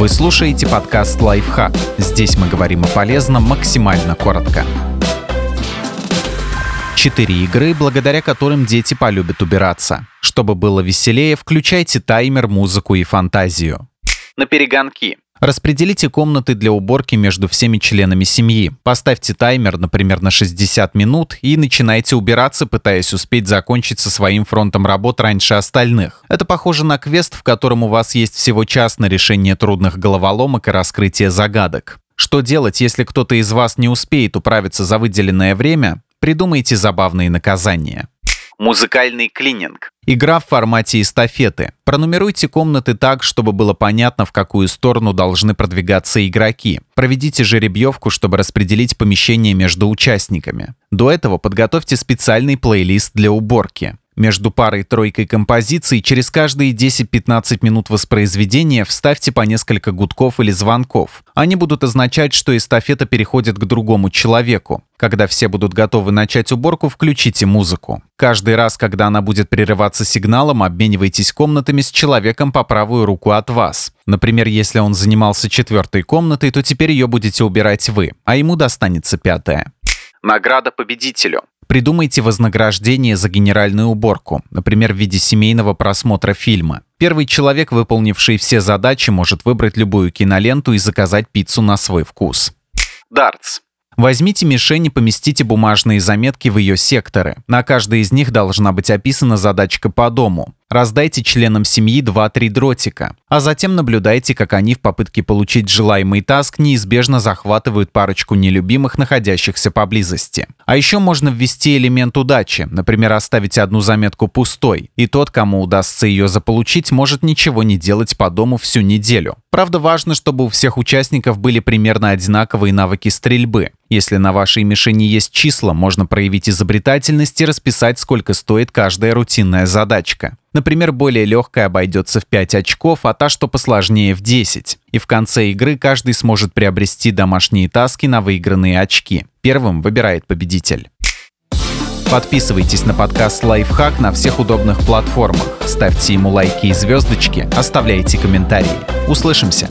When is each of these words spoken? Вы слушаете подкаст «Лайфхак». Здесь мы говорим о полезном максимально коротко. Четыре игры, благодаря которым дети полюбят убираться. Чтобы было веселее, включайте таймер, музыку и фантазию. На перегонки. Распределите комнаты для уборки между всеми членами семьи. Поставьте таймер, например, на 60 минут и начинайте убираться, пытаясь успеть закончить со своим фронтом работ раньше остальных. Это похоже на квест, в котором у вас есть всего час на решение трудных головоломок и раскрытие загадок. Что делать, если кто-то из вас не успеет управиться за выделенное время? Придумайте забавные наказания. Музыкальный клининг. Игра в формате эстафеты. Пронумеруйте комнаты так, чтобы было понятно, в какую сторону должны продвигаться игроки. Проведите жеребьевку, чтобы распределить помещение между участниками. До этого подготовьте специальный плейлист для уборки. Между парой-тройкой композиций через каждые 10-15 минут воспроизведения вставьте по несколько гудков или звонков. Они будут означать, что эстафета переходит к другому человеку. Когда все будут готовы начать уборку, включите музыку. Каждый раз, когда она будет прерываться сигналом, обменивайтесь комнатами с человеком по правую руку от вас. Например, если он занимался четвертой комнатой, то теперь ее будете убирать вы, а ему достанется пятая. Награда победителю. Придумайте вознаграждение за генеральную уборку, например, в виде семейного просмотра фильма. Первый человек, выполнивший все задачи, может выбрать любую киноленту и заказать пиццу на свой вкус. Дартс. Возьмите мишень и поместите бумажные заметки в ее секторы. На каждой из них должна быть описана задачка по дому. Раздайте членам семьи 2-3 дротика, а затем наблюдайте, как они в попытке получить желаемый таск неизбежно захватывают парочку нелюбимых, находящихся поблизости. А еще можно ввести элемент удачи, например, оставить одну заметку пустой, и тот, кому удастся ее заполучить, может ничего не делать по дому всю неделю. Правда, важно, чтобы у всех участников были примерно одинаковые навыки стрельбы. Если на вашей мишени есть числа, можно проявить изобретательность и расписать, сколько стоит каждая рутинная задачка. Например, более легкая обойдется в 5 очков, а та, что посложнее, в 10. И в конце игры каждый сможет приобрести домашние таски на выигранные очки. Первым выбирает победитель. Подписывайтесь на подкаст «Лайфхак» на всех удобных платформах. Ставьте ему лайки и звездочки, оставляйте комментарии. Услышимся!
Вы 0.00 0.08
слушаете 0.08 0.66
подкаст 0.66 1.20
«Лайфхак». 1.20 1.76
Здесь 1.98 2.34
мы 2.38 2.48
говорим 2.48 2.82
о 2.84 2.86
полезном 2.86 3.42
максимально 3.42 4.14
коротко. 4.14 4.64
Четыре 6.96 7.34
игры, 7.44 7.74
благодаря 7.74 8.22
которым 8.22 8.64
дети 8.64 8.94
полюбят 8.94 9.42
убираться. 9.42 10.06
Чтобы 10.22 10.54
было 10.54 10.80
веселее, 10.80 11.36
включайте 11.36 12.00
таймер, 12.00 12.48
музыку 12.48 12.94
и 12.94 13.04
фантазию. 13.04 13.90
На 14.38 14.46
перегонки. 14.46 15.18
Распределите 15.40 16.10
комнаты 16.10 16.54
для 16.54 16.70
уборки 16.70 17.14
между 17.14 17.48
всеми 17.48 17.78
членами 17.78 18.24
семьи. 18.24 18.72
Поставьте 18.82 19.32
таймер, 19.32 19.78
например, 19.78 20.20
на 20.20 20.30
60 20.30 20.94
минут 20.94 21.38
и 21.40 21.56
начинайте 21.56 22.14
убираться, 22.14 22.66
пытаясь 22.66 23.14
успеть 23.14 23.48
закончить 23.48 24.00
со 24.00 24.10
своим 24.10 24.44
фронтом 24.44 24.86
работ 24.86 25.18
раньше 25.18 25.54
остальных. 25.54 26.22
Это 26.28 26.44
похоже 26.44 26.84
на 26.84 26.98
квест, 26.98 27.34
в 27.34 27.42
котором 27.42 27.82
у 27.82 27.88
вас 27.88 28.14
есть 28.14 28.34
всего 28.34 28.66
час 28.66 28.98
на 28.98 29.06
решение 29.06 29.56
трудных 29.56 29.98
головоломок 29.98 30.68
и 30.68 30.72
раскрытие 30.72 31.30
загадок. 31.30 32.00
Что 32.16 32.42
делать, 32.42 32.82
если 32.82 33.04
кто-то 33.04 33.34
из 33.34 33.50
вас 33.50 33.78
не 33.78 33.88
успеет 33.88 34.36
управиться 34.36 34.84
за 34.84 34.98
выделенное 34.98 35.54
время? 35.54 36.02
Придумайте 36.18 36.76
забавные 36.76 37.30
наказания. 37.30 38.08
Музыкальный 38.60 39.30
клининг. 39.30 39.90
Игра 40.04 40.38
в 40.38 40.44
формате 40.44 41.00
эстафеты. 41.00 41.72
Пронумеруйте 41.84 42.46
комнаты 42.46 42.92
так, 42.92 43.22
чтобы 43.22 43.52
было 43.52 43.72
понятно, 43.72 44.26
в 44.26 44.32
какую 44.32 44.68
сторону 44.68 45.14
должны 45.14 45.54
продвигаться 45.54 46.28
игроки. 46.28 46.82
Проведите 46.94 47.42
жеребьевку, 47.42 48.10
чтобы 48.10 48.36
распределить 48.36 48.98
помещение 48.98 49.54
между 49.54 49.88
участниками. 49.88 50.74
До 50.90 51.10
этого 51.10 51.38
подготовьте 51.38 51.96
специальный 51.96 52.58
плейлист 52.58 53.12
для 53.14 53.32
уборки. 53.32 53.96
Между 54.20 54.50
парой-тройкой 54.50 55.26
композиций 55.26 56.02
через 56.02 56.30
каждые 56.30 56.72
10-15 56.72 57.60
минут 57.62 57.88
воспроизведения 57.88 58.84
вставьте 58.84 59.32
по 59.32 59.40
несколько 59.40 59.92
гудков 59.92 60.40
или 60.40 60.50
звонков. 60.50 61.24
Они 61.34 61.56
будут 61.56 61.84
означать, 61.84 62.34
что 62.34 62.54
эстафета 62.54 63.06
переходит 63.06 63.56
к 63.56 63.64
другому 63.64 64.10
человеку. 64.10 64.84
Когда 64.98 65.26
все 65.26 65.48
будут 65.48 65.72
готовы 65.72 66.12
начать 66.12 66.52
уборку, 66.52 66.90
включите 66.90 67.46
музыку. 67.46 68.02
Каждый 68.16 68.56
раз, 68.56 68.76
когда 68.76 69.06
она 69.06 69.22
будет 69.22 69.48
прерываться 69.48 70.04
сигналом, 70.04 70.62
обменивайтесь 70.62 71.32
комнатами 71.32 71.80
с 71.80 71.90
человеком 71.90 72.52
по 72.52 72.62
правую 72.62 73.06
руку 73.06 73.30
от 73.30 73.48
вас. 73.48 73.94
Например, 74.04 74.46
если 74.46 74.80
он 74.80 74.92
занимался 74.92 75.48
четвертой 75.48 76.02
комнатой, 76.02 76.50
то 76.50 76.62
теперь 76.62 76.90
ее 76.90 77.06
будете 77.06 77.42
убирать 77.42 77.88
вы, 77.88 78.12
а 78.26 78.36
ему 78.36 78.56
достанется 78.56 79.16
пятая. 79.16 79.72
Награда 80.22 80.70
победителю. 80.72 81.40
Придумайте 81.70 82.20
вознаграждение 82.20 83.16
за 83.16 83.28
генеральную 83.28 83.86
уборку, 83.86 84.42
например, 84.50 84.92
в 84.92 84.96
виде 84.96 85.20
семейного 85.20 85.72
просмотра 85.72 86.34
фильма. 86.34 86.82
Первый 86.98 87.26
человек, 87.26 87.70
выполнивший 87.70 88.38
все 88.38 88.60
задачи, 88.60 89.10
может 89.10 89.44
выбрать 89.44 89.76
любую 89.76 90.10
киноленту 90.10 90.72
и 90.72 90.78
заказать 90.78 91.28
пиццу 91.30 91.62
на 91.62 91.76
свой 91.76 92.02
вкус. 92.02 92.52
Дартс. 93.08 93.60
Возьмите 93.96 94.46
мишень 94.46 94.86
и 94.86 94.90
поместите 94.90 95.44
бумажные 95.44 96.00
заметки 96.00 96.48
в 96.48 96.58
ее 96.58 96.76
секторы. 96.76 97.36
На 97.46 97.62
каждой 97.62 98.00
из 98.00 98.10
них 98.10 98.32
должна 98.32 98.72
быть 98.72 98.90
описана 98.90 99.36
задачка 99.36 99.90
по 99.90 100.10
дому. 100.10 100.52
Раздайте 100.70 101.24
членам 101.24 101.64
семьи 101.64 102.00
2-3 102.00 102.48
дротика, 102.48 103.16
а 103.28 103.40
затем 103.40 103.74
наблюдайте, 103.74 104.36
как 104.36 104.52
они 104.52 104.74
в 104.74 104.80
попытке 104.80 105.20
получить 105.20 105.68
желаемый 105.68 106.20
таск 106.20 106.60
неизбежно 106.60 107.18
захватывают 107.18 107.90
парочку 107.90 108.36
нелюбимых, 108.36 108.96
находящихся 108.96 109.72
поблизости. 109.72 110.46
А 110.66 110.76
еще 110.76 111.00
можно 111.00 111.28
ввести 111.28 111.76
элемент 111.76 112.16
удачи, 112.16 112.68
например, 112.70 113.14
оставить 113.14 113.58
одну 113.58 113.80
заметку 113.80 114.28
пустой, 114.28 114.92
и 114.94 115.08
тот, 115.08 115.32
кому 115.32 115.60
удастся 115.60 116.06
ее 116.06 116.28
заполучить, 116.28 116.92
может 116.92 117.24
ничего 117.24 117.64
не 117.64 117.76
делать 117.76 118.16
по 118.16 118.30
дому 118.30 118.56
всю 118.56 118.80
неделю. 118.82 119.38
Правда, 119.50 119.80
важно, 119.80 120.14
чтобы 120.14 120.44
у 120.44 120.48
всех 120.48 120.78
участников 120.78 121.40
были 121.40 121.58
примерно 121.58 122.10
одинаковые 122.10 122.72
навыки 122.72 123.08
стрельбы. 123.08 123.72
Если 123.88 124.18
на 124.18 124.32
вашей 124.32 124.62
мишени 124.62 125.02
есть 125.02 125.32
числа, 125.32 125.72
можно 125.72 126.06
проявить 126.06 126.48
изобретательность 126.48 127.40
и 127.40 127.44
расписать, 127.44 127.98
сколько 127.98 128.34
стоит 128.34 128.70
каждая 128.70 129.14
рутинная 129.14 129.66
задачка. 129.66 130.36
Например, 130.52 130.90
более 130.90 131.24
легкая 131.24 131.66
обойдется 131.66 132.18
в 132.20 132.26
5 132.26 132.56
очков, 132.56 133.00
а 133.04 133.14
та, 133.14 133.28
что 133.28 133.46
посложнее, 133.46 134.14
в 134.14 134.20
10. 134.20 134.78
И 134.90 134.98
в 134.98 135.06
конце 135.06 135.50
игры 135.50 135.78
каждый 135.78 136.12
сможет 136.12 136.52
приобрести 136.52 137.12
домашние 137.12 137.68
таски 137.68 138.06
на 138.06 138.20
выигранные 138.20 138.80
очки. 138.80 139.26
Первым 139.42 139.80
выбирает 139.80 140.26
победитель. 140.26 140.90
Подписывайтесь 142.10 142.84
на 142.84 142.92
подкаст 142.92 143.44
«Лайфхак» 143.44 144.00
на 144.00 144.10
всех 144.10 144.40
удобных 144.40 144.80
платформах. 144.80 145.46
Ставьте 145.64 146.14
ему 146.14 146.30
лайки 146.30 146.66
и 146.66 146.72
звездочки, 146.72 147.48
оставляйте 147.56 148.18
комментарии. 148.18 148.66
Услышимся! 149.06 149.68